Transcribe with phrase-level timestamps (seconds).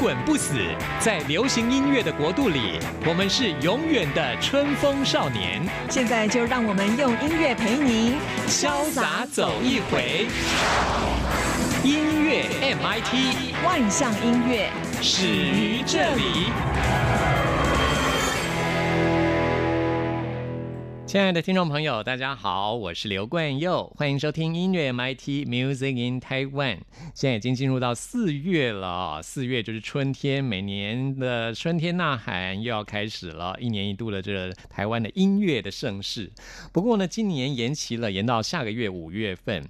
[0.00, 0.54] 滚不死，
[0.98, 5.60] 在流行音乐的国度里，我们是永远的春风少年。
[5.90, 8.16] 现在就让我们用音乐陪您
[8.48, 10.26] 潇洒走一回。
[11.84, 14.70] 音乐 MIT，万象音乐
[15.02, 16.50] 始于这里。
[21.10, 26.78] 亲爱的听众朋友，大家好，我是刘冠佑，欢迎收听音乐 MIT Music in Taiwan。
[27.14, 36.30] 现在已经进入到四月了，四月就是春天，每年的春天呐喊又要开始了，一年一度的这台湾的音乐的盛事。
[36.72, 39.68] 不过呢，今年延期了，延到下个月五月份。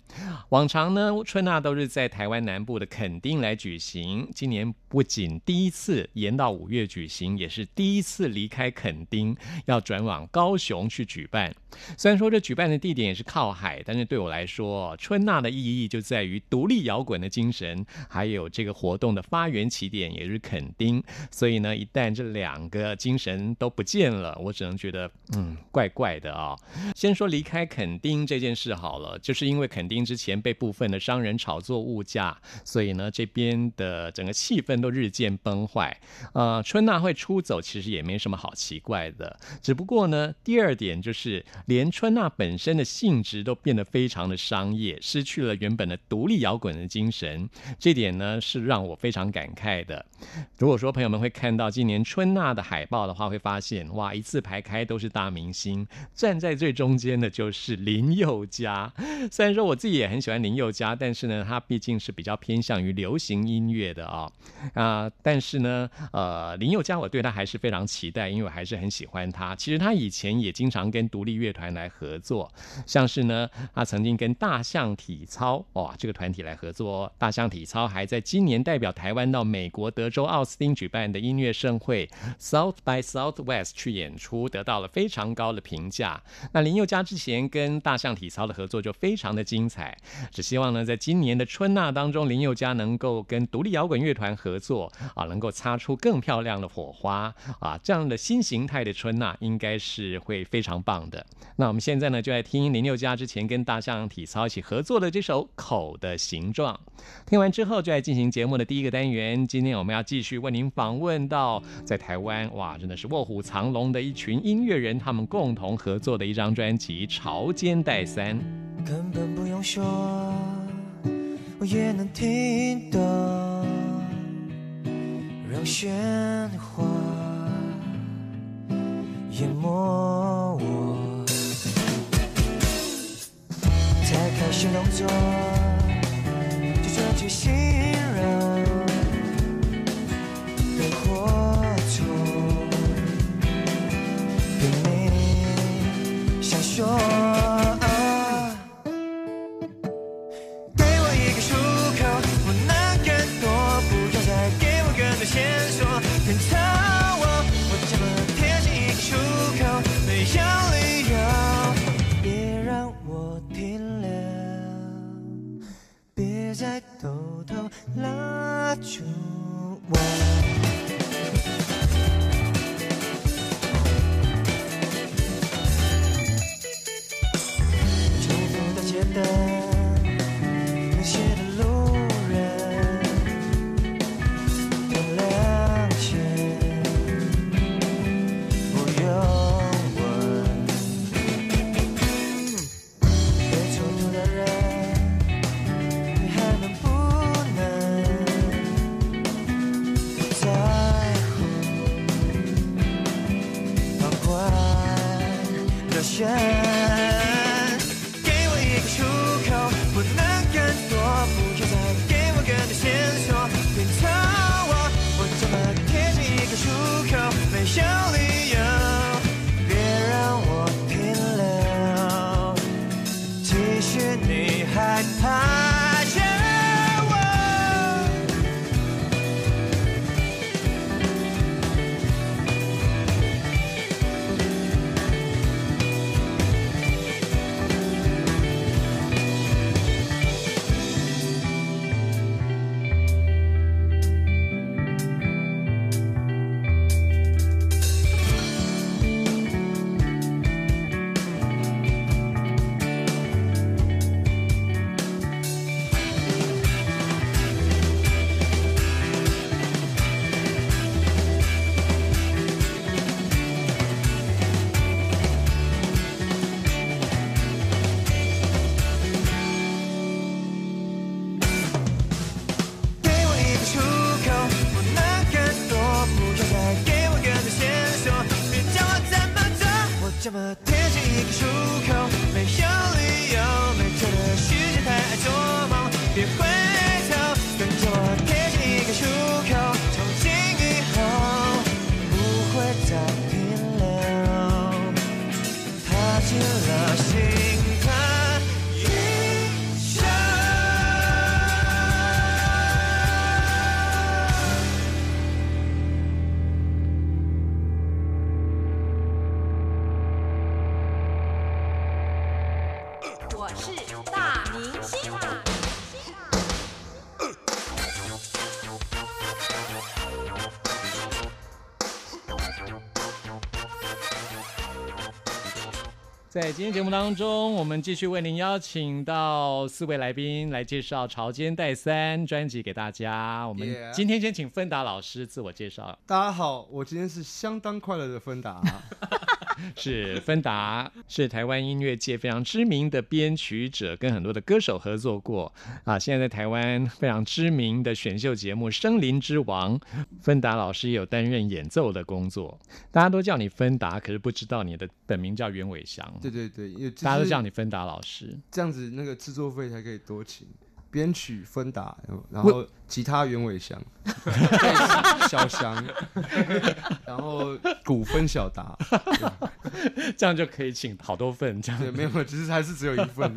[0.51, 11.27] 往常呢，春呐都是在台湾南部的垦丁来举行，今年不仅第一次延到五月举行，也是第一次离开垦丁，要转往高雄去举。
[11.31, 11.55] 办，
[11.97, 21.03] 虽然说这举办的地点也是靠海，但是对我来说，春娜的意义就在于独立摇滚的精神，还有这个活动的发源起点也是垦丁。
[21.31, 26.57] 所以呢，一旦这两个精神都不见了，我只能觉得嗯，怪怪的啊。
[26.95, 35.97] 先说离开垦丁这件事好了，就是因为垦丁之前被部分的商人炒作物价，所以呢，这边的整个气氛都日渐崩坏。
[36.35, 41.45] 呃，春娜会出走，其实也没什么好奇怪的，只不过呢，第二点就是。
[41.67, 50.05] 连春娜本身的性质都变得非常的商业，失去了原本的独立摇滚的精神，这点呢是让我非常感慨的。
[50.59, 58.93] 如果说朋友们会看到今年春娜的海报的话，会发现哇，一字排开都是大明星，站在最中间的就是林宥嘉。
[59.31, 64.31] 虽然说我自己也很喜欢林宥嘉，但是呢，他毕竟是比较偏向于流行音乐的啊
[64.75, 69.55] 啊，但是呢，呃，林宥嘉我对他还是非常期待，因为我还是很喜欢他。
[69.57, 72.51] 其实他以前也经常跟独立乐团来合作，
[72.87, 77.13] 像是呢，他曾经跟大象体操哇这个团体来合作。
[77.19, 82.09] 大象体操还在今年代表台湾到美国德州奥斯汀举办的音乐盛会
[82.39, 86.23] South by Southwest 去演出，得到了非常高的评价。
[86.53, 89.97] 那林宥嘉之前跟大象体操的合作就非常的精彩，
[90.31, 101.01] 只希望呢，在今年的春娜当中，林宥嘉能够跟独立摇滚乐团合作啊，能够擦出更漂亮的火花啊，这样的新形态的春娜应该是会非常棒。
[101.11, 101.25] 的，
[101.57, 106.75] 那我们现在呢，就来听林宥嘉之前跟大象体操一起合作的这首《口的形状》。
[107.27, 109.47] 听完之后，就来进行节目的第一个单元。
[109.47, 118.39] 今天我们要继续为您访问到在台湾，哇，真的是卧虎藏龙的一群音乐人，他们共同合作的一张专辑《潮间带三》。
[118.87, 119.85] 根本不用说，
[121.59, 122.99] 我也能听懂，
[125.51, 125.91] 让喧
[126.59, 126.83] 哗
[129.33, 130.70] 淹没我。
[134.51, 135.07] 开始动作，
[136.83, 138.21] 就这句信任
[140.77, 141.31] 的火
[141.97, 142.05] 种，
[144.59, 147.20] 拼命想说。
[167.97, 169.03] 拉住
[169.91, 170.60] 我。
[280.33, 281.45] 怎么贴近一个出
[281.91, 282.20] 口，
[326.61, 333.49] 今天节目当中，我们继续为您邀请到四位来宾来介绍《潮间带三》专辑给大家。
[333.49, 335.99] 我们今天先请芬达老师自我介绍。
[336.07, 338.61] 大家好，我今天是相当快乐的芬达，
[339.77, 345.53] 是芬达，是台湾音乐界非常知名的编曲者，跟很多的歌手合作过
[345.85, 345.99] 啊。
[345.99, 349.79] 现在在台湾非常知名的选秀节目《森林之王》，
[350.23, 352.59] 芬达老师也有担任演奏的工作。
[352.91, 356.11] 大家都叫你芬达，可是不知道你的本名叫袁伟翔。
[356.23, 358.39] 对对对，因为大家都叫你你芬达老师。
[358.53, 360.47] 这样子，那个制作费才可以多请。
[360.91, 361.97] 编曲芬达，
[362.31, 363.81] 然后吉他袁伟翔，
[365.29, 365.83] 小翔，
[367.07, 368.77] 然后鼓 分小达，
[370.19, 371.63] 这样就可以请好多份。
[371.63, 373.33] 这对，样，没有，其实还是只有一份。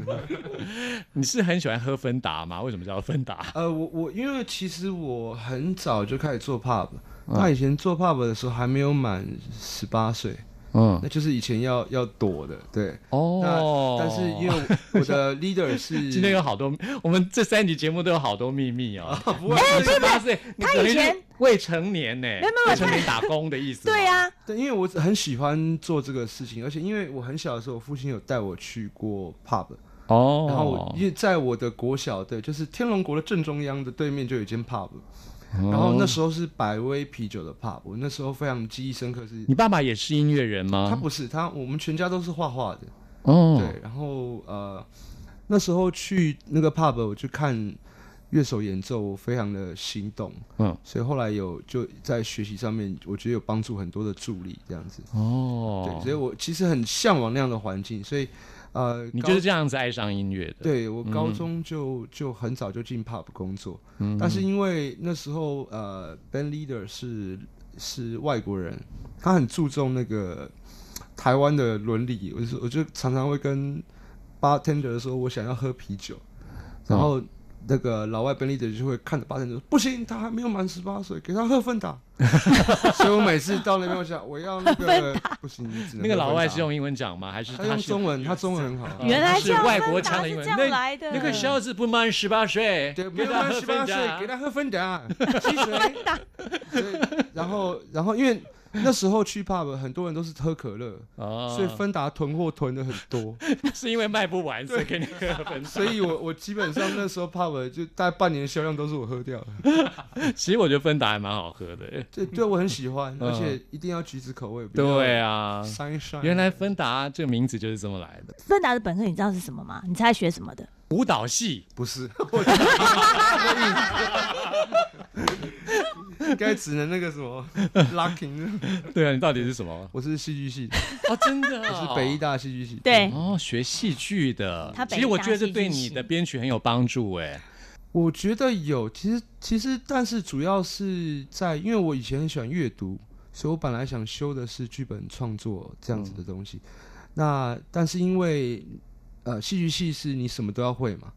[1.13, 2.61] 你是很喜欢喝芬达吗？
[2.61, 3.45] 为什么叫芬达？
[3.53, 6.89] 呃，我我因为其实我很早就开始做 pub，
[7.27, 9.25] 嗯那以前做 pub 的时候还没有满
[9.57, 10.35] 十八岁，
[10.73, 12.97] 嗯，那就是以前要要躲的，对。
[13.09, 13.99] 哦。
[13.99, 19.17] 那但是因为我 我的 leader 是 今天有好多，我们这三集节目都有好多秘密哦。
[19.39, 22.27] 不会，你十八岁，你等于是他以前未成年呢，
[22.69, 23.85] 未成年打工的意思。
[23.85, 29.67] 对，啊，对，因为我很喜欢做这个事情，而且因为我很小的时候，我父亲有带我去过 pub，
[30.07, 34.89] 哦，然后我因为在我的国小对，就是天龙国的正中央的对面就有一间 pub，
[35.61, 40.87] 然后那时候是百威啤酒的 pub，我那时候非常记忆深刻是，你爸爸也是音乐人吗？
[40.89, 42.81] 他不是他，我们全家都是画画的，
[43.23, 44.83] 哦，对，然后呃
[45.47, 47.75] 那时候去那个 pub 我去看
[48.31, 55.03] 乐手演奏，我非常的心动，嗯，所以后来有就在学习上面，我觉得有帮助很多的助力这样子。
[55.13, 58.27] 哦，对，所以我其实很向往那样的环境，所以
[58.73, 67.39] 呃，你就是这样子爱上音乐的。，对我高中就、就很早就进 pub 工作，嗯但是因为那时候呃，band leader 是
[67.77, 68.77] 是外国人，
[69.19, 70.49] 他很注重那个
[71.15, 73.81] 台湾的伦理，我就我就常常会跟
[74.41, 76.17] bartender 说我想要喝啤酒，
[76.87, 77.21] 然后。
[77.67, 81.97] 那个老外 band leader 就会看着 bartender 说不行，他还没有满十八岁，给他喝芬达。
[82.93, 87.31] 所以我每次到那边，我想我要那个不行，只能那个老外是用英文讲吗？
[87.31, 88.87] 还是他用中文，他中文很好。
[89.03, 90.45] 原来这样是外国芬达腔的英文。
[90.45, 95.01] 是这样那来的那个小子不满十八岁，对，给他喝没有满十八岁，给他喝芬达，
[95.41, 95.95] 汽水。
[96.71, 96.85] 所以
[97.33, 98.41] 然后，然后因为
[98.83, 103.35] 那时候去 pub 很多人都是喝可乐，哦，所以芬达囤货囤的很多，
[103.73, 105.69] 是因为卖不完，所以给你喝芬达。
[105.69, 109.47] 所以我我基本上那时候 pub 就大概半年销量都是我喝掉的。
[110.35, 111.85] 其实我觉得芬达还蛮好喝的。
[112.11, 114.65] 对，对我很喜欢，嗯而且一定要橘子口味。
[114.73, 116.21] 对啊，，sunshine。
[116.23, 118.33] 原来芬达这个名字就是这么来的。
[118.39, 119.81] 芬达的本科你知道是什么吗？
[119.87, 120.67] 你猜学什么的？
[120.89, 122.09] 舞蹈系不是，应
[126.37, 127.45] 该只能那个什么
[127.93, 128.59] locking。
[128.93, 129.89] 对啊，你到底是什么？
[129.91, 130.77] 我是戏剧系的，
[131.09, 132.75] 哦，真的、我是北医大戏剧系。
[132.83, 134.71] 对，哦，学戏剧的。
[134.75, 137.41] 他北其实我觉得这对你的编曲很有帮助哎。
[137.91, 142.99] 我觉得有，其实其实，但是主要是在，因为我以前很喜欢阅读，
[143.31, 146.59] 所以我本来想修的是剧本创作这样子的东西。
[147.13, 148.65] 那但是因为
[149.21, 151.13] 呃，戏剧系是你什么都要会嘛，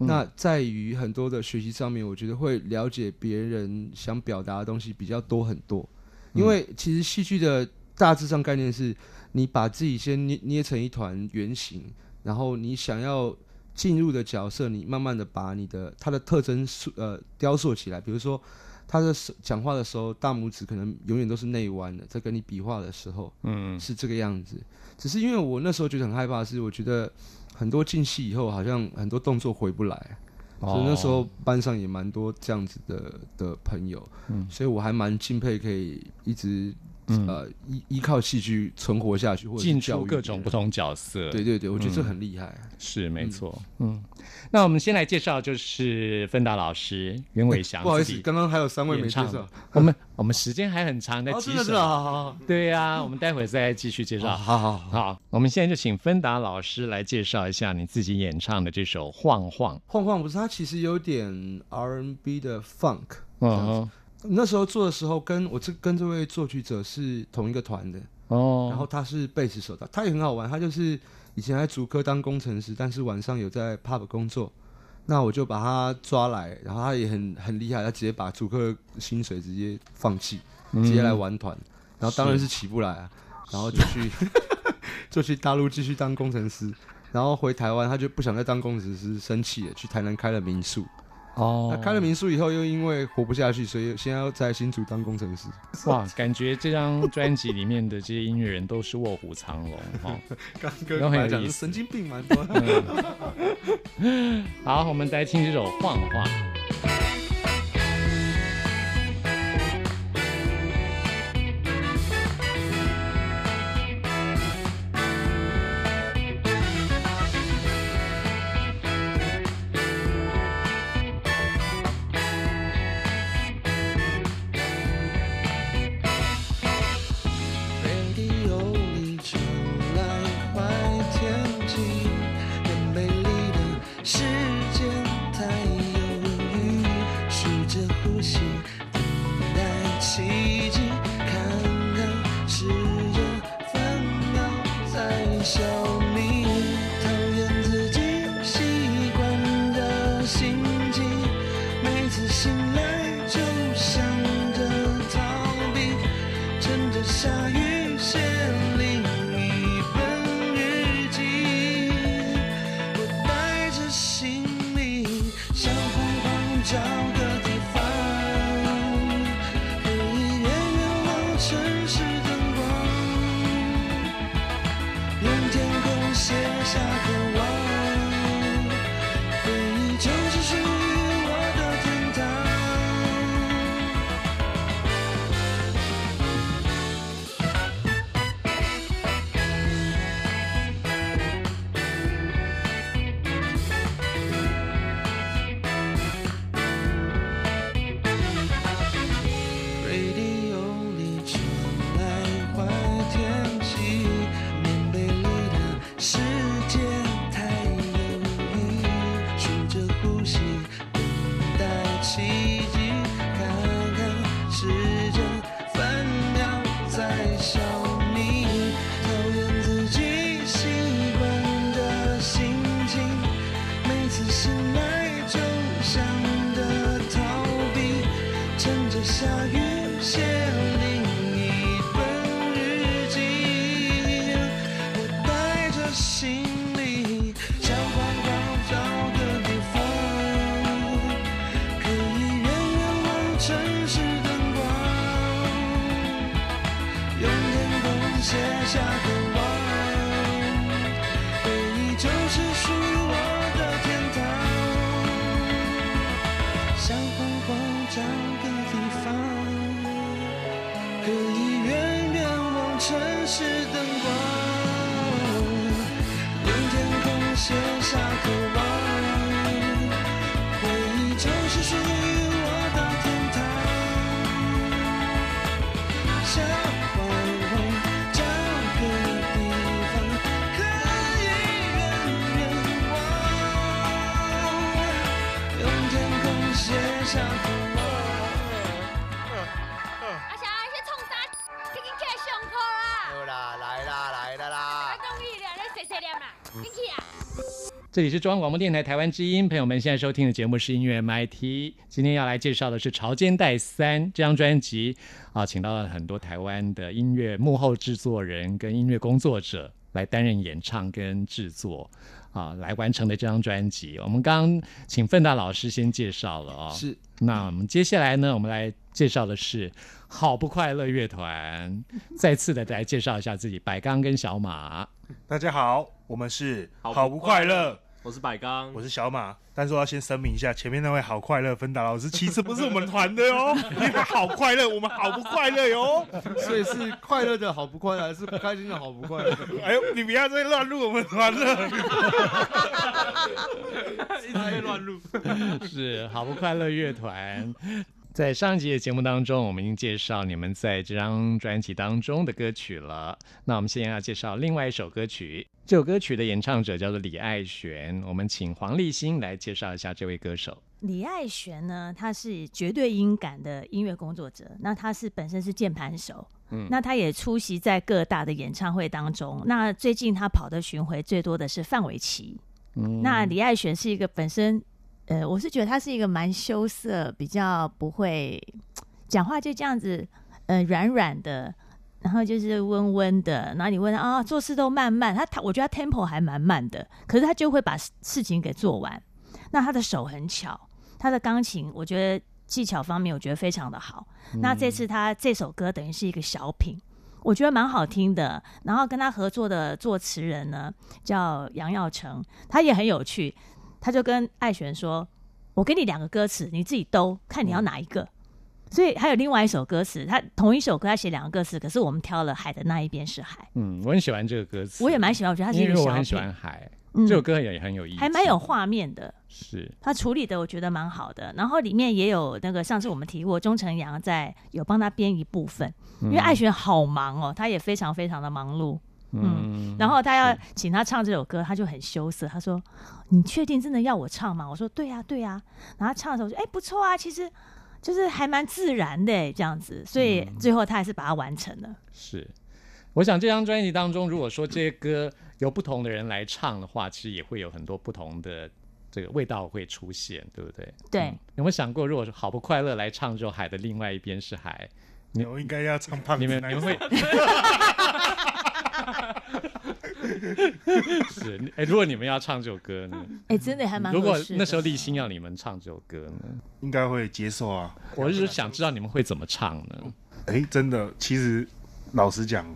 [0.00, 5.88] 那在于很多的学习上面，我觉得会了解别人想表达的东西比较多很多。
[6.32, 8.96] 因为其实戏剧的大致上概念是，
[9.32, 11.84] 你把自己先捏捏成一团圆形，
[12.22, 13.36] 然后你想要
[13.74, 18.00] 进入的角色，你慢慢的把你的他的特征塑呃雕塑起来。
[18.00, 18.40] 比如说，
[18.86, 24.56] 他的手讲话的时候，大拇指可能永远都是内弯的，在跟你比划的时候嗯，是这个样子。
[24.96, 27.10] 只是因为我那时候觉得很害怕，是我觉得
[27.60, 30.16] 很多进戏以后，好像很多动作回不来。
[30.60, 34.02] 所以那时候班上也蛮多这样子的的朋友，
[34.48, 36.74] 所以我还蛮敬佩可以一直、
[37.06, 41.30] 呃依依靠戏剧存活下去，或者是进出各种不同角色。
[41.30, 42.56] 对对对，我觉得这很厉害。
[42.78, 43.60] 是没错。
[43.78, 44.02] 嗯，
[44.50, 49.46] 那我们先来介绍就是芬达老师袁伟翔不好意思，刚刚还有三位没介绍。
[49.72, 51.56] 我们我们时间还很长，在哦，几首。
[51.56, 54.36] 真的是啊，好好对呀、我们待会儿再继续介绍。
[54.36, 59.76] 好好好，好，我们现在就请芬达老师来介绍一下你自己演唱的这首《晃晃》。
[59.86, 63.06] 晃晃不是它其实有点 R&B 的 funk。
[63.42, 63.90] 嗯哼，
[64.22, 70.98] 那时候做的时候，跟我这跟这位作曲者是同一个团的，哦，然后他是贝斯手的，他也很好玩，他就是
[71.34, 74.52] 以前在主科当工程师，但是晚上有在 pub 工作，
[75.06, 80.40] 那我就把他抓来，然后他也很很厉害，他直接把主科薪水直接放弃，
[80.72, 80.84] 嗯。
[80.84, 81.56] 直接来玩团，
[81.98, 83.10] 然后当然是起不来啊，
[83.50, 84.10] 然后就去
[85.10, 86.72] 就去大陆继续当工程师，
[87.10, 90.84] 然后回台湾他就不想再当工程师，生气了，去台南开了民宿，
[91.40, 95.48] 哦那，开了民宿以后又因为活不下去，所以现在要在新竹当工程师。
[95.86, 100.14] 哇，感觉这张专辑里面的这些音乐人都是卧虎藏龙哈。
[100.60, 100.70] 刚
[101.00, 102.46] 都很有意思讲是神经病蛮多。
[104.64, 106.26] 好，我们再听这首《晃晃》。
[176.20, 176.78] 写下
[252.00, 252.39] 就是
[297.92, 301.74] 这里是中央广播电台台湾之音，朋友们现在收听的节目是音乐 MIT。
[301.88, 304.96] 今天要来介绍的是《潮间带三》这张专辑
[305.32, 311.90] 啊，请到了很多台湾的音乐幕后制作人跟音乐工作者来担任演唱跟制作
[312.30, 313.98] 啊，来完成的这张专辑。
[313.98, 319.68] 我们刚刚请奋大老师先介绍了哦，是那我们接下来呢，我们来介绍的是
[320.06, 321.84] 好不快乐乐团，
[322.16, 324.86] 再次的来介绍一下自己，白刚跟小马。
[325.26, 329.36] 大家好，我们是好好不快乐，我是百刚，我是小马。
[329.54, 336.04] 但是我要先声明一下，前面那位好快乐芬达老师其实不是我们团的哟， 因为好快乐，我们好不快乐哟。
[336.38, 339.32] 所以是快乐的好不快乐，还是不开心的好不快乐？
[339.62, 341.68] 哎呦，你不要再乱入我们团了。
[344.28, 345.00] 一直在乱录。
[345.70, 347.54] 是好不快乐乐团。
[348.20, 353.18] 在上一集的节目当中，我们已经介绍你们在这张专辑当中的歌曲了。
[353.46, 358.02] 那我们现在要介绍另外一首歌曲，这首歌曲的演唱者叫做李爱璇。
[358.02, 360.62] 我们请黄立新来介绍一下这位歌手。
[360.80, 369.42] 李爱璇呢，他是绝对音感的音乐工作者，那他是本身是键盘手，嗯那他也出席在各大的演唱会当中。
[369.46, 372.38] 那最近他跑的巡回最多的是范玮琪。
[372.76, 374.62] 嗯那李爱璇是一个本身，
[375.10, 378.40] 呃，我是觉得他是一个蛮羞涩，比较不会
[379.08, 380.06] 讲话就这样子，
[380.46, 381.52] 呃，软软的。
[382.02, 389.02] 然后就是温温的，然后你问他啊，做事都慢慢，他他我觉得他 tempo 还蛮慢的，可是他就会把事事情给做完。
[389.50, 390.58] 那他的手很巧，
[390.98, 394.06] 他的钢琴我觉得技巧方面我觉得非常的好。
[394.40, 396.80] 那这次他这首歌等于是一个小品，
[397.22, 398.42] 我觉得蛮好听的。
[398.62, 400.72] 然后跟他合作的作词人呢
[401.04, 403.36] 叫杨耀成，他也很有趣，
[403.80, 405.06] 他就跟艾璇说
[405.54, 408.06] ：“我给你两个歌词，你自己兜，看你要哪一个。
[408.70, 419.12] 所以还有另外一首歌词，他同一首歌他写两个歌词，可是我们挑了海的那一边是海，嗯，我很喜欢这个歌词，我也蛮喜欢，我觉得它是一因个小为我很喜品，欢海，嗯这首歌也很有意思，还蛮有画面的。
[419.26, 419.68] 是。
[419.80, 425.72] 他处理的我觉得蛮好的，然后里面也有那个上次我们提过，钟成阳在有帮他编一部分，
[426.02, 428.78] 因为艾璇好忙哦，他也非常非常的忙碌，
[429.12, 432.62] 嗯，然后他要请他唱这首歌，他就很羞涩，他说
[433.10, 435.40] ：“你确定真的要我唱吗？”我说：“对呀、对呀、
[435.78, 437.30] 然后他唱的时候我说：“哎、不错啊，其实
[437.82, 441.74] 就是还蛮自然的欸这样子。”所以嗯最后他还是把它完成了。
[441.92, 442.28] 是，
[442.92, 448.48] 我想这张专辑当中，如果说这些歌由不同的人来唱的话，其实也会有很多不同的
[448.90, 450.74] 这个味道会出现，对不对？
[450.90, 454.68] 对嗯有没有想过，如果是好不快乐来唱这首《海的另外一边是海》，
[455.12, 456.78] 你我应该要唱胖子你们你们会
[461.10, 463.06] 是哎、如果你们要唱这首歌呢？
[463.28, 466.28] 哎、真的还蛮如果那时候立新要你们唱这首歌呢？
[466.60, 467.74] 应该会接受啊。
[467.96, 469.92] 我是想知道你们会怎么唱呢？
[470.26, 471.46] 哎，真的，其实
[471.92, 472.46] 老实讲，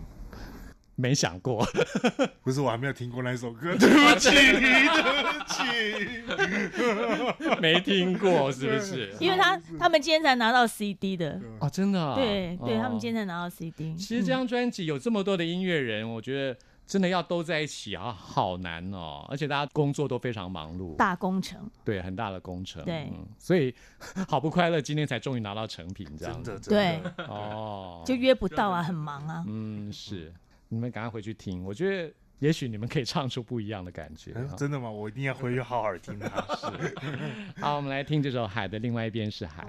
[0.96, 1.66] 没想过，
[2.44, 5.54] 不是我还没有听过那首歌， 对不起，对不起。
[7.60, 9.12] 没听过，是不是？
[9.18, 13.94] 因为他他们今天才拿到 CD 的，哦，真的、啊，对对，他们哦今天才拿到 CD。
[13.96, 19.24] 其实这张专辑有这么多的音乐人，我觉得真的要都在一起啊，好难哦！
[19.28, 22.84] 而且大家工作都非常忙碌，大工程，对，很大的工程。
[22.84, 23.74] 对嗯所以
[24.28, 29.44] 好不快乐，今天才终于拿到成品，这样子真的，对，，哦，就约不到啊，很忙啊。
[29.46, 30.32] 嗯是，
[30.68, 34.34] 你们赶快回去听，我觉得也许你们可以唱出不一样的感觉。
[34.56, 34.90] 真的吗？
[34.90, 36.28] 我一定要回去好好听 它。
[37.60, 39.64] 好，我们来听这首《海的另外一边是海》。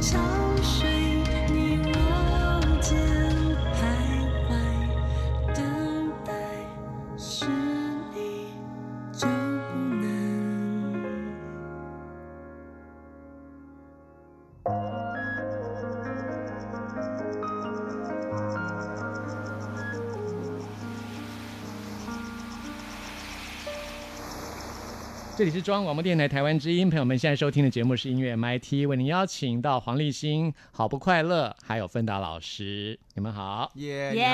[0.00, 0.39] 潮
[25.40, 34.26] 这里是中央广播电台台湾之音，朋友们现在收听的节目是音乐 MIT，为您邀请到黄立新、好不快乐，还有芬达老师，你们好，耶耶，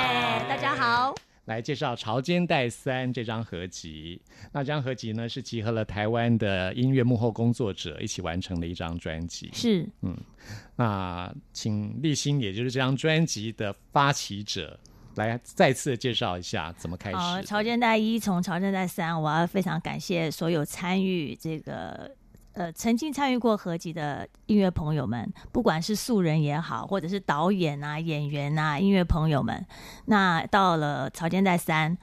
[0.48, 1.14] 大家好。
[1.44, 4.20] 来介绍《潮间带三》这张合集。
[4.50, 9.48] 那这张合集呢，是集合了台湾的音乐幕后工作者一起完成的一张专辑。
[9.52, 10.16] 是嗯
[10.74, 14.76] 那请立新，也就是这张专辑的发起者，
[15.16, 17.42] 来再次介绍一下怎么开始好，的。
[17.42, 22.10] 潮间带一从潮间带三，我要非常感谢所有参与这个。
[22.58, 29.62] 呃，曾经参与过合集的音乐朋友们，不管是素人也好，或者是导演啊、演员啊、音乐朋友们，
[30.06, 31.94] 那到了《朝间代三》，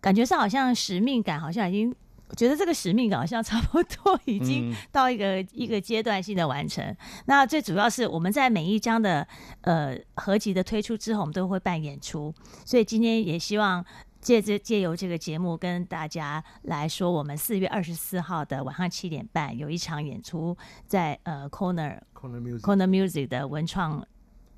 [0.00, 1.92] 感觉上好像使命感，好像已经，
[2.30, 6.96] 我觉得这个使命感好像差不多已经嗯到一个、一个阶段性的完成。
[7.26, 9.26] 那最主要是我们在每一张的
[9.62, 12.32] 呃合集的推出之后，我们都会办演出，
[12.64, 13.84] 所以今天也希望
[14.20, 24.06] 借这借由这个节目跟大家来说，我们四月二十四号的晚上七点半有一场演出在呃 Corner Corner Music，Corner Music 的文创。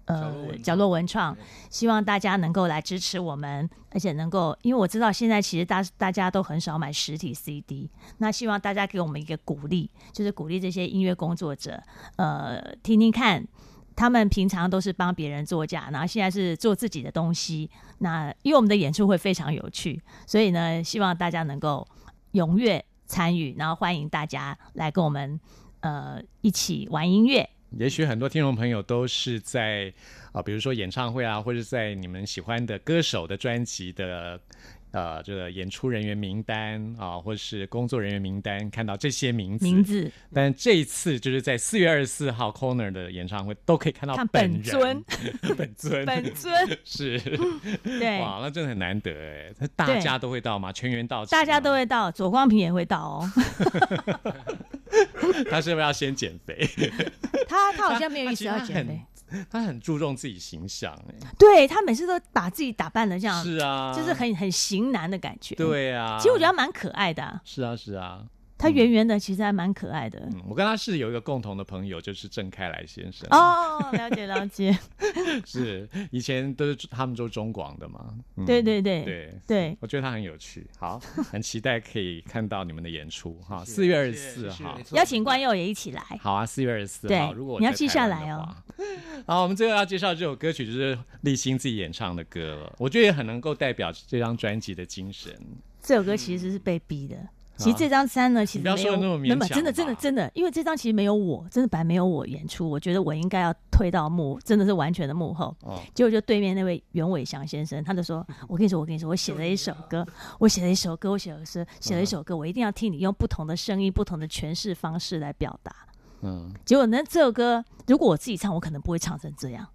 [0.06, 1.36] 呃角落文，创
[1.70, 11.82] 希望大家能够来支持我们，而且能够，因为我知道现在其实大大家都很少买实体 CD，那希望大家给我们一个鼓励，就是鼓励这些音乐工作者，
[12.16, 13.46] 呃，听听看，
[13.94, 17.70] 他们平常都是帮别人作假，然后现在是做自己的东西。
[17.98, 21.86] 那因为我们的演出会非常有趣，所以呢，希望大家能够
[22.32, 25.38] 踊跃参与，然后欢迎大家来跟我们
[25.80, 27.48] 呃一起玩音乐。
[27.78, 29.92] 也许很多听众朋友都是在
[30.32, 34.40] 啊、比如说演唱会啊，或者在你们喜欢的歌手的专辑的
[34.92, 39.64] 呃这个演出人员名单啊，或是工作人员名单看到这些名字。
[39.64, 45.04] 名字但这一次就是在四月二十四号 Corner 的演唱会都可以看到看本本尊人，
[45.56, 47.18] 本尊，本尊 是
[47.82, 50.72] 对，哇，那真的很难得哎，那大家都会到吗？
[50.72, 53.30] 全员到齐，大家都会到，左光平也会到哦。
[55.50, 56.68] 他是不是要先减肥？
[57.48, 59.02] 他他好像没有意识他其实他很要减肥，
[59.50, 66.16] 他很注重自己形象哎，对他每次都把自己打扮的这样，是啊，就是很很型男的感觉。，对啊。
[66.18, 68.24] 其实我觉得他蛮可爱的、啊，是啊是啊，
[68.62, 70.20] 他圆圆的，其实还蛮可爱的。
[70.32, 73.26] 嗯，我跟他是有一个共同的朋友，就是郑开来先生。
[73.30, 74.78] 哦，了解了解，
[75.44, 78.14] 是以前都是他们做中广的嘛。
[78.36, 80.66] 嗯对对对对对我觉得他很有趣。
[80.78, 86.02] 好， 很期待可以看到你们的演出哈，四月二十四号邀请关佑也一起来。
[86.20, 87.32] 好啊，四月二十四对号。
[87.32, 88.48] 如果你要记下来哦。
[89.26, 95.32] 好，我们最后要介绍这首歌曲就是立新自己演唱的歌了，我觉得也很能够代表这张专辑的精神。
[95.80, 97.16] 这首歌其实是被逼的。
[97.56, 105.54] 其实这张三呢，其实没有，那么真的真的真的，因为这张其实没有我，真的本来没有我演出，我觉得我应该要退到幕，真的是完全的幕后。
[105.62, 110.04] 哦，结果就对面那位袁伟祥先生，他就说：“我跟你说，我跟你说，我写了一首歌，
[110.38, 115.74] 我写了一首歌，我写了是，写了一首歌，我一定要听你用不同的声音、不同的诠释方式来表达。
[116.22, 119.66] 嗯，”结果呢，这首歌如果我自己唱，我可能不会唱成这样。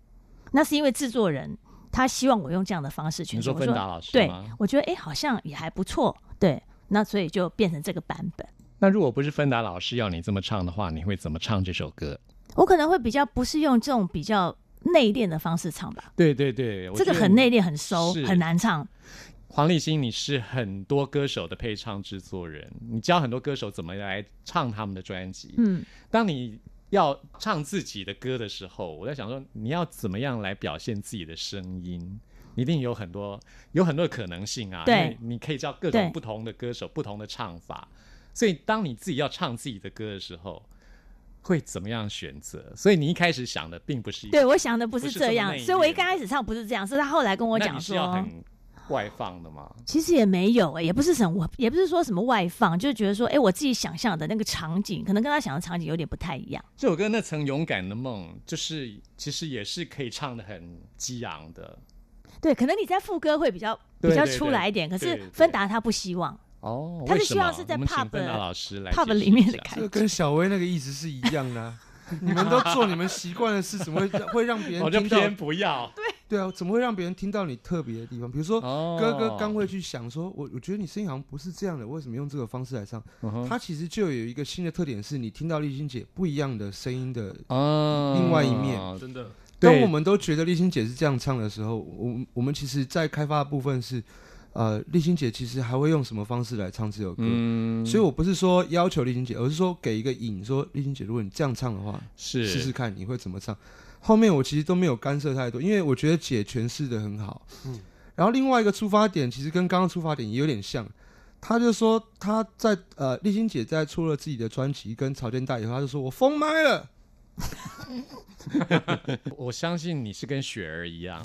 [0.51, 1.57] 那是因为制作人
[1.91, 3.35] 他希望我用这样的方式诠释。
[3.37, 6.15] 你说我芬达老师对，我觉得哎、诶好像也还不错。
[6.39, 8.47] 对，那所以就变成这个版本。
[8.79, 12.19] 那如果不是芬达老师要你这么唱的话，你会怎么唱这首歌？
[12.55, 14.55] 我可能会比较不是用这种比较
[14.93, 18.87] 内敛的方式唱吧，对对对，我这个很内敛、很收、很难唱。
[19.47, 25.55] 黄立新，你是很多歌手的配唱制作人，你教很多歌手怎么来唱他们的专辑。
[25.57, 26.59] 嗯，当你
[26.91, 32.19] 要唱自己的歌的时候，我在想说，你要怎么样来表现自己的声音？
[32.57, 33.39] 一定有很多
[33.71, 34.83] 有很多的可能性啊。
[34.83, 37.87] 对你可以叫各种不同的歌手不同的唱法，
[38.33, 40.61] 所以当你自己要唱自己的歌的时候，
[41.43, 42.73] 会怎么样选择？
[42.75, 48.43] 所以你一开始想的并不是对，我想的不是这样，所以我一刚开始唱不是这样，是他后来跟我讲说，要很
[48.89, 49.69] 外放的吗？
[49.85, 56.65] 其实也没有、欸，也不是什么，也不是说什么外放，就觉得说，哎、我自己想象的那个场景，可能跟他想的场景有点不太一样。
[56.75, 61.77] 这首歌那层勇敢的梦，就是其实也是可以唱的很激昂的。
[62.41, 66.37] 对，可能你在副歌会比较比较出来一点，可是芬达他不希望。
[66.59, 71.79] 哦，他是希望是在 pub 芬达老师来 pub 里面的感这个跟小薇那个意思是一样的、啊。
[72.21, 75.17] 你们都做你们习惯的事，怎么会会让别我 就人听到？
[75.19, 75.91] 偏不要。
[75.93, 78.31] 对对啊，怎么会让别人听到你特别的地方？
[78.31, 83.03] 比如说，哦哥哥刚会去想说，我我觉得你声音好像不是这样的，为什么用这个方式来唱？
[83.23, 87.35] 嗯哼它其实就有一个新的特点，是你听到丽欣姐不一样的声音的。
[87.49, 94.03] 哦另外一面真的，对当我们都觉得丽欣姐是这样唱的时候，我我们其实在开发的部分是，
[94.53, 97.23] 呃，丽欣姐其实还会用什么方式来唱这首歌？
[97.25, 103.57] 嗯，所以我不是说要求丽欣姐，而是说给一个引，说丽欣姐，如果你这样唱的话，是试试看你会怎么唱。
[103.99, 107.45] 后面我其实都没有干涉太多，因为我觉得姐诠释的很好。
[107.65, 107.79] 嗯
[108.15, 110.87] 然后另外一个出发点其实跟刚刚出发点也有点像，
[111.39, 116.89] 他就说他在呃丽欣姐在出了自己的专辑跟草间带以后，他就说我封麦了。
[119.35, 121.21] 我相信你是跟雪儿一样，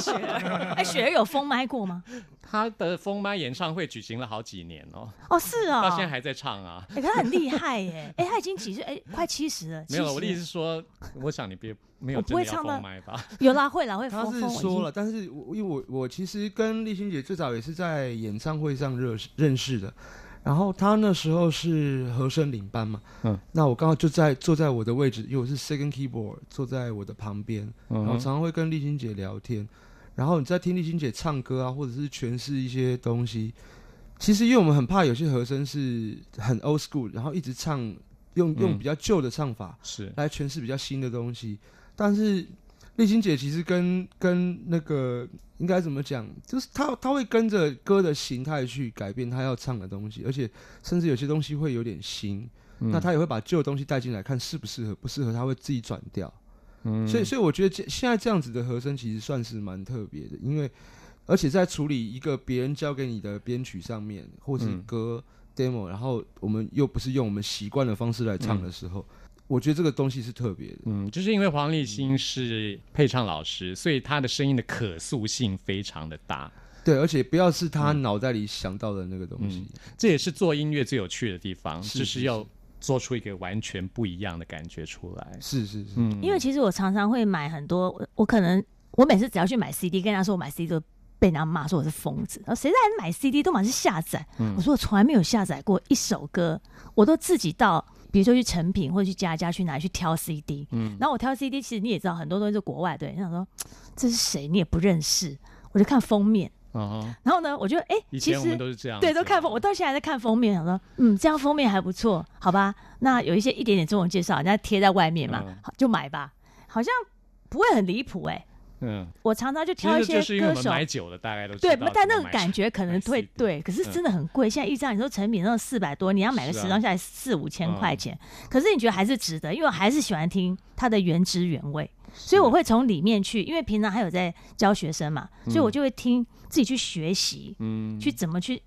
[0.00, 2.02] 雪儿，哎，雪儿有封麦过吗？
[2.40, 6.86] 她的封麦演唱会举行了好几年哦，哦，是哦，到现在还在唱啊。
[6.90, 8.12] 哎，可他很厉害耶！
[8.16, 8.82] 哎，他已经几岁？
[8.84, 9.84] 哎，快七十了。
[9.90, 10.82] 没有，70我的意思是说，
[11.16, 13.24] 我想你别没有我不真的要会唱到封麦吧？
[13.40, 19.92] 有啦，会啦，会他是说了，但是我因为我我其实跟立新姐最早也是在演唱会上认识认识的，
[20.44, 29.66] 然后他那时候是和声领班嘛，嗯，那我刚好就在坐在我的位置，因为我是 second keyboard，坐在我的旁边，嗯然后常常会跟丽欣姐聊天，
[30.14, 33.54] 然后你在听丽欣姐唱歌啊，或者是诠释一些东西，
[34.18, 37.80] 其实因为我们很怕有些和声是很 old school，然后一直唱
[38.34, 40.12] 用用嗯比较旧的唱法，是。
[40.16, 41.58] 来诠释比较新的东西。
[41.96, 42.46] 但是
[42.96, 45.26] 丽欣姐其实跟跟那个
[45.58, 50.50] 应该怎么讲，就是他他会跟着歌的形态去改变他要唱的东西，而且
[50.82, 52.48] 甚至有些东西会有点新，
[52.80, 52.90] 嗯。
[52.90, 56.32] 那他也会把旧的东西带进来，看适不适合，不适合他会自己转掉。
[56.82, 57.06] 嗯。
[57.06, 60.70] 所以所以我觉得这现在这样子的和声其实算是蛮特别的，因为
[61.26, 64.82] 而且在处理一个别人交给你的编曲上面，或是嗯。
[64.82, 65.22] 歌
[65.56, 69.06] demo，然后我们又不是用我们习惯的方式来唱的时候，
[69.46, 70.78] 我觉得这个东西是特别的。
[70.86, 76.50] 嗯，就是因为黄立新是配唱老师，所以他的声音的可塑性非常的大。
[76.82, 79.66] 对，而且不要是他脑袋里想到的那个东西。
[79.96, 82.46] 这也是做音乐最有趣的地方，是就是是要
[82.80, 85.38] 做出一个完全不一样的感觉出来。
[85.40, 90.78] 是是是，嗯，因为其实我常常会买很多，我我可能我每次只要去买 CD，跟人家说我买 CD 都
[91.18, 96.60] 被人家骂说我是疯子，然后谁在买 CD 都满是下载，嗯我说我从来没有下载过一首歌，
[96.94, 97.84] 我都自己到。
[98.14, 103.44] 比如说去成品或者去家家去哪里去挑 CD，嗯然后我挑 CD，其实你也知道很多东西是国外对，你想说
[103.96, 104.46] 这是谁？
[104.46, 105.36] 你也不认识，
[105.72, 112.72] 我就看封面，啊，然后呢，我就哎、其以前我们实都是这样，对，都看封，我到现在还在看封面，想说，嗯，这样封面还不错，好吧？
[113.00, 115.56] 那有一些一点点中文介绍，人家贴在外面嘛，嗯。
[115.76, 116.32] 就买吧，
[116.68, 116.94] 好像
[117.48, 118.46] 不会很离谱哎。
[118.86, 124.48] 嗯，我常常就挑一些歌手，买久了，大概都知对道，但那个感觉可能买会对，可是真的很贵。
[124.48, 127.74] 现在一张你说成品那种四百多，你要买个十张下来四五千嗯。
[127.76, 128.18] 块钱，
[128.48, 137.98] 可是你觉得还是值得，因为我还是喜欢听它的原汁原味，所以我会从里面去，因为平常还有在教学生嘛，所以我就会听自己去学习，嗯。
[137.98, 138.62] 去怎么去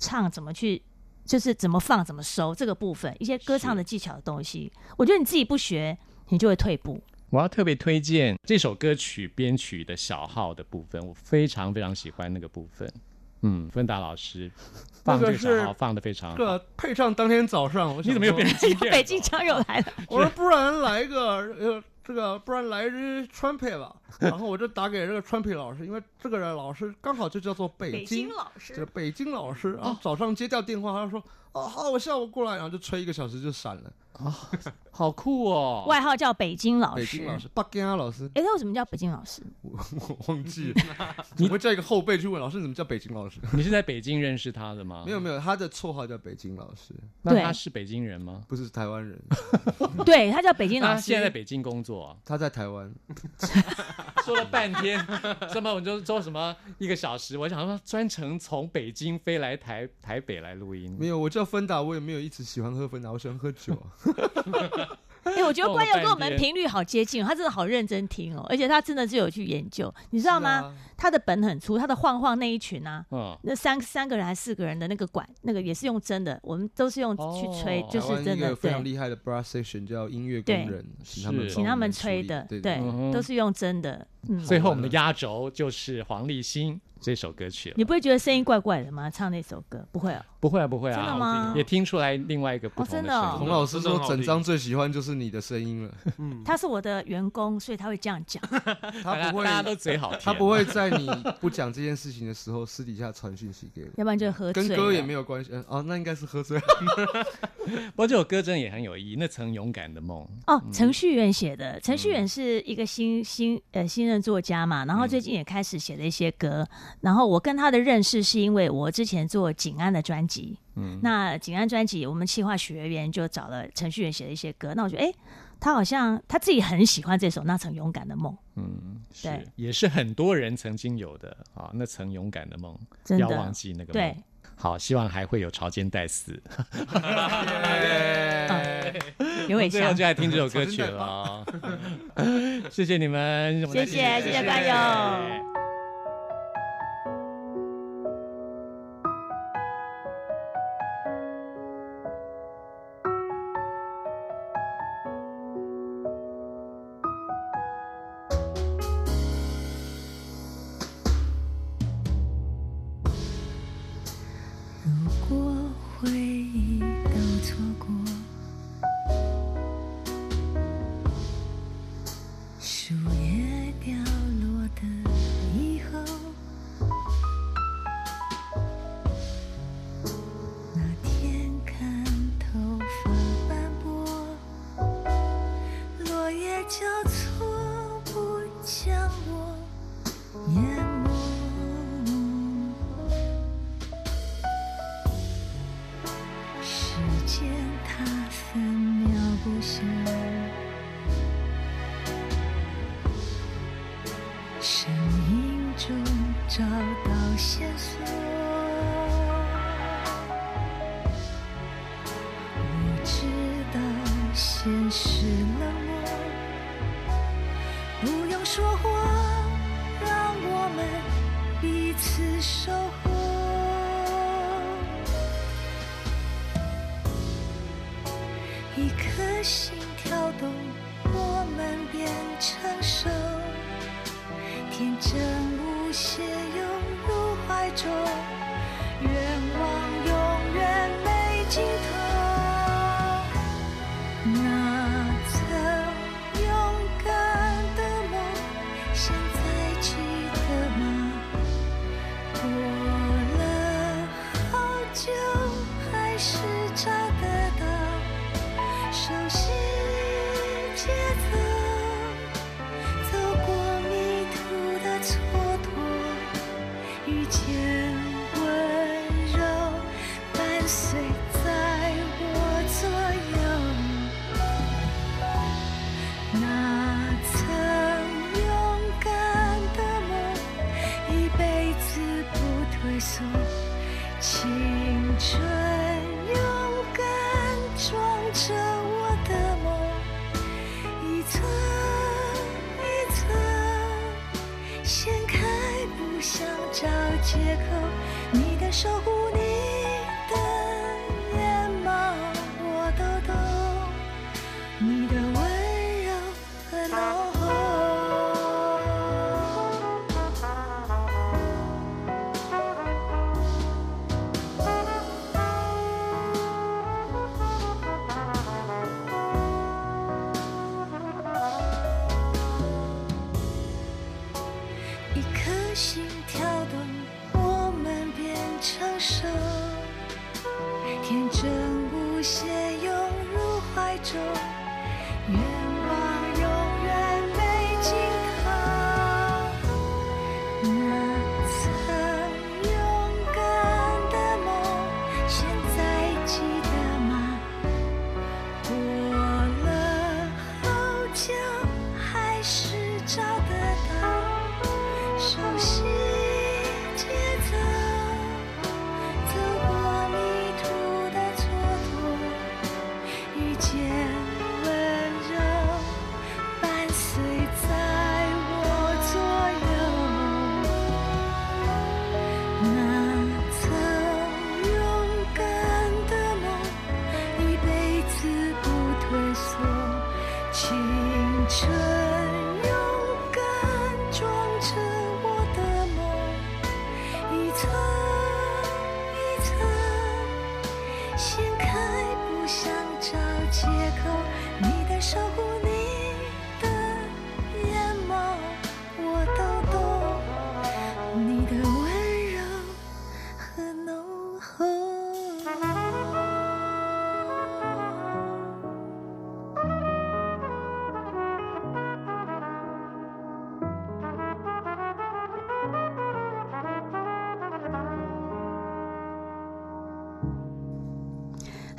[0.00, 0.82] 唱，怎么去。
[1.28, 5.94] 就是怎么放、怎么收这个部分，一些歌唱的技巧的东西，我觉得你自己不学，
[6.30, 6.98] 你就会退步。
[7.30, 12.90] 我要特别推荐这首歌曲编曲的小号的部分，我非常非常喜欢那个部分。
[13.42, 14.50] 嗯，芬达老师
[15.04, 16.36] 放这个那个是小号放的非常好。
[16.36, 18.70] 这个配上当天早上，我你怎么又变成？
[18.90, 23.94] 北京腔又来了， 我说不然来一个呃，这个不然来一支川配吧。
[24.18, 29.74] 然后我就打给这个川配老师，因为这个人老师刚好就叫做北北京京老这个师，北京老师。
[29.74, 34.34] 然后早上接掉电话，他就说：“哦，好，我下午过来。”然后就吹一个小时就闪了啊。
[34.90, 35.84] 好酷哦！
[35.86, 37.02] 外号叫北京老师。
[37.02, 39.40] 北京老师，北京啊老师，哎，他为什么叫北京老师？
[39.62, 40.82] 我 我忘记了。
[41.38, 43.38] 你会叫一个后辈去问老师你怎么叫北京老师？
[43.52, 45.04] 你是在北京认识他的吗？
[45.06, 48.42] 没有没有，他的绰号叫北京老师，那他是北京人吗？
[48.48, 49.16] 不是台湾人，
[50.04, 50.94] 对他叫北京老师。
[50.94, 52.92] 他现在在北京工作，他在台湾。
[54.24, 54.98] 说了半天，
[55.52, 63.80] 什么我就说什么一个小时，我想说专程从北京飞来台台北来录音，没有，我叫芬达，我也没有一直喜欢喝芬达，我喜欢喝酒。
[65.24, 70.50] 哎，我觉得关佑跟我们频率好接近哦，他真的好认真听哦，而且他真的是有去研究，你知道吗？
[70.50, 70.74] 啊？
[70.96, 77.88] 他的本很粗，他的晃晃那一群啊，嗯，那三三个人还是四个人的那个管，那个也是用真的，我们都是用去吹，哦。
[77.90, 84.06] 就是真的非常对，厉害的 brass section 叫音乐工人，请他们请他们吹的，对对嗯，都是用真的。
[84.28, 87.74] 嗯，最后我们的压轴就是黄立新，这首歌曲了。
[87.76, 89.10] 你不会觉得声音怪怪的吗？
[89.10, 90.24] 唱那首歌不会啊。
[90.40, 93.38] 不会啊，不会啊，真的吗也听出来另外一个不同的哦声音。
[93.40, 98.40] 洪老师说整张最喜欢就是你的声音了，嗯，他是我的员工，所以他会这样讲。
[99.02, 104.68] 他不会大家都嘴好甜，他不会在你不讲这件事情的时候私底下传讯息给我，要不然就喝醉。
[104.68, 105.50] 跟歌也没有关系。
[105.52, 106.64] 嗯哦，那应该是喝醉了。
[107.90, 110.24] 不过这首歌真的也很有意义，那曾勇敢的梦。
[110.46, 111.80] 哦，程序员写的。
[111.80, 116.64] 程序员是一个新新呃新任作家嘛，然后最近也开始写了一些歌。
[117.00, 124.72] 然后我跟他的认识是因为我之前做景安的专辑，嗯，那景安专辑我们企划学员就找了程序员写了一些歌。
[124.74, 125.12] 那我觉得，哎，
[125.60, 134.16] 他好像他自己很喜欢这首《那曾勇敢的梦》，嗯，是对，也是很多人曾经有的啊，那层勇敢的梦，不要忘记那个梦对。
[134.56, 136.32] 好，希望还会有朝间带四。
[139.48, 140.04] 有伟翔最后就。
[140.04, 141.44] 来听这首 歌曲了。
[142.68, 145.57] 谢谢你们，谢谢谢谢关佑。
[204.70, 204.92] 声
[205.30, 205.96] 音中
[206.46, 207.98] 找到线索。
[212.54, 213.24] 我知
[213.72, 213.80] 道
[214.34, 215.24] 现实
[297.30, 297.76] 借口。
[298.32, 299.17] 你的守护，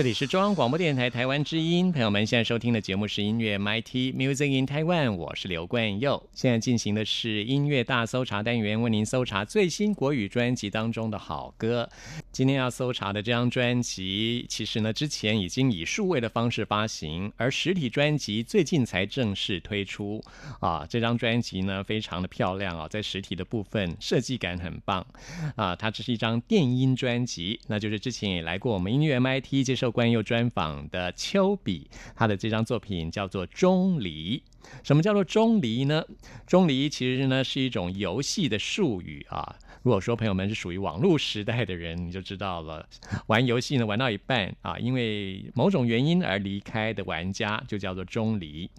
[0.00, 6.26] 这里是中央广播电台台湾之音，朋友们现在收听的节目是音乐 MIT Music in Taiwan，我是刘冠佑。
[6.32, 11.86] 现在进行的是音乐大搜查单元，为您搜查最新国语专辑当中的好歌。
[12.32, 20.24] 今天要搜查的这张专辑，其实呢之前已经以数位的方式发行，而实体专辑最近才正式推出。
[20.60, 25.06] 啊，这张专辑呢非常的漂亮啊，在实体的部分设计感很棒
[25.56, 34.38] 啊，它这是一张电音专辑，那就是之前也来过我们音乐 MIT 接受关又专访的丘比，他的这张作品叫做《钟离》。
[34.84, 36.04] 什么叫做钟离呢？
[36.46, 39.56] 钟离其实呢是一种游戏的术语啊。
[39.82, 42.86] 如果说朋友们是属于网络时代的人，你就知道了，
[43.28, 48.70] 玩游戏呢玩到一半啊，因为某种原因而离开的玩家就叫做钟离。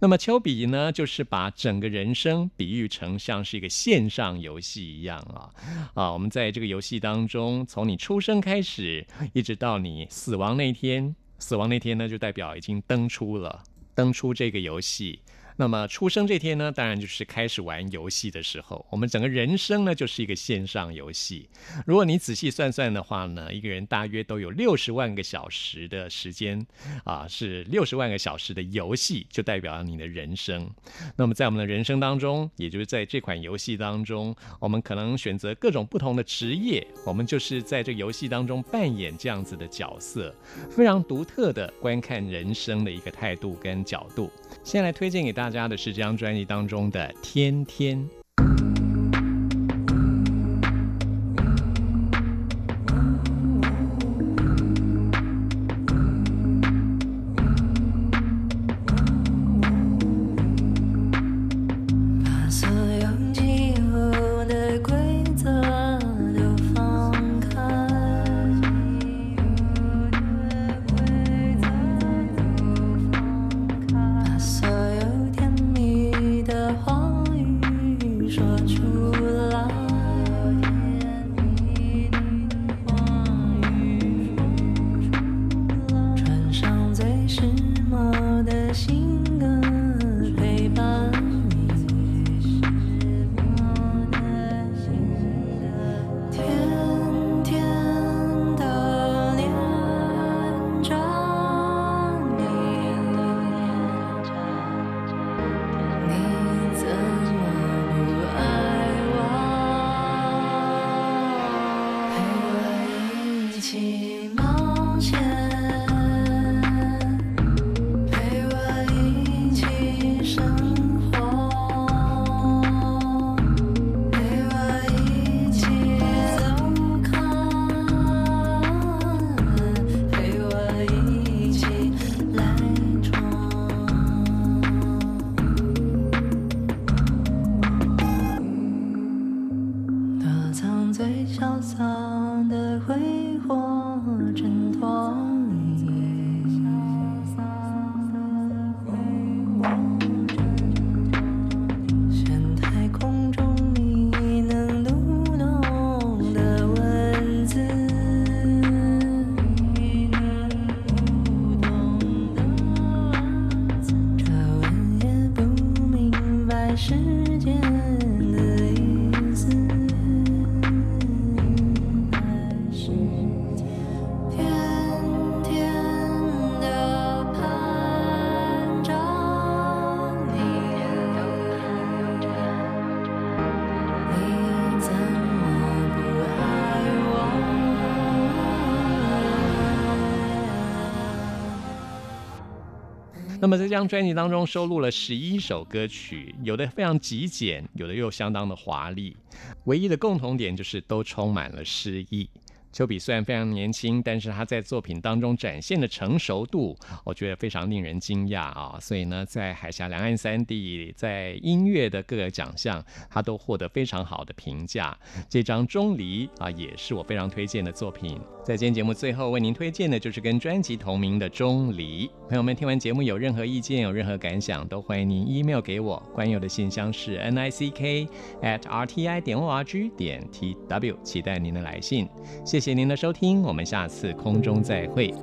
[0.00, 5.50] 那么丘比呢，就是把整个人生比喻成像是一个线上游戏一样啊
[5.94, 13.62] 啊，我们在这个游戏当中，从你出生开始，一直到你死亡那天，死亡那天呢，就代表已经登出了，
[13.94, 15.20] 登出这个游戏。
[15.56, 18.84] 那么出生这天呢，当然就是开始玩游戏的时候。
[18.90, 21.48] 我们整个人生呢，就是一个线上游戏。
[21.86, 26.66] 如果你仔细算算的话呢，一个人大约都有六十万个小时的时间
[27.04, 30.70] 啊，是六十万个小时的游戏，就代表了你的人生。
[31.16, 40.34] 那么在我们的人生当中，也就是在这款游戏当中，我们可能选择各种不同的职业，我们就是在这个游戏当中扮演这样子的角色，
[40.70, 44.30] 非常独特的观看人生的一个态度跟角度。
[44.62, 47.96] 先来推荐给大家大家的是这张专辑当中的《天天》。
[113.74, 114.05] 我一
[193.46, 199.16] 那么在这张专辑当中收录了十一首歌曲，有的非常极简，有的又相当的华丽。
[199.66, 202.28] 唯一的共同点就是都充满了诗意。
[202.76, 208.76] 丘比虽然非常年轻，但是他在作品当中展现的成熟度，我觉得非常令人惊讶啊！
[208.78, 214.94] 所以呢，在海峡两岸三地，在音乐的各个奖项，他都获得非常好的评价。
[215.26, 218.20] 这张《钟离》啊，也是我非常推荐的作品。
[218.44, 222.06] 在今天节目最后为您推荐的就是跟专辑同名的《钟离》。
[222.28, 225.96] 朋友们听完节目有任何意见、有任何感想，都欢迎您 email 给我。
[226.12, 228.06] 关友的信箱是 n i c k
[228.42, 232.06] at r t i 点 o r g 点 t w，期待您的来信。
[232.44, 235.14] 谢谢谢谢您的收听，我们下次空中再会。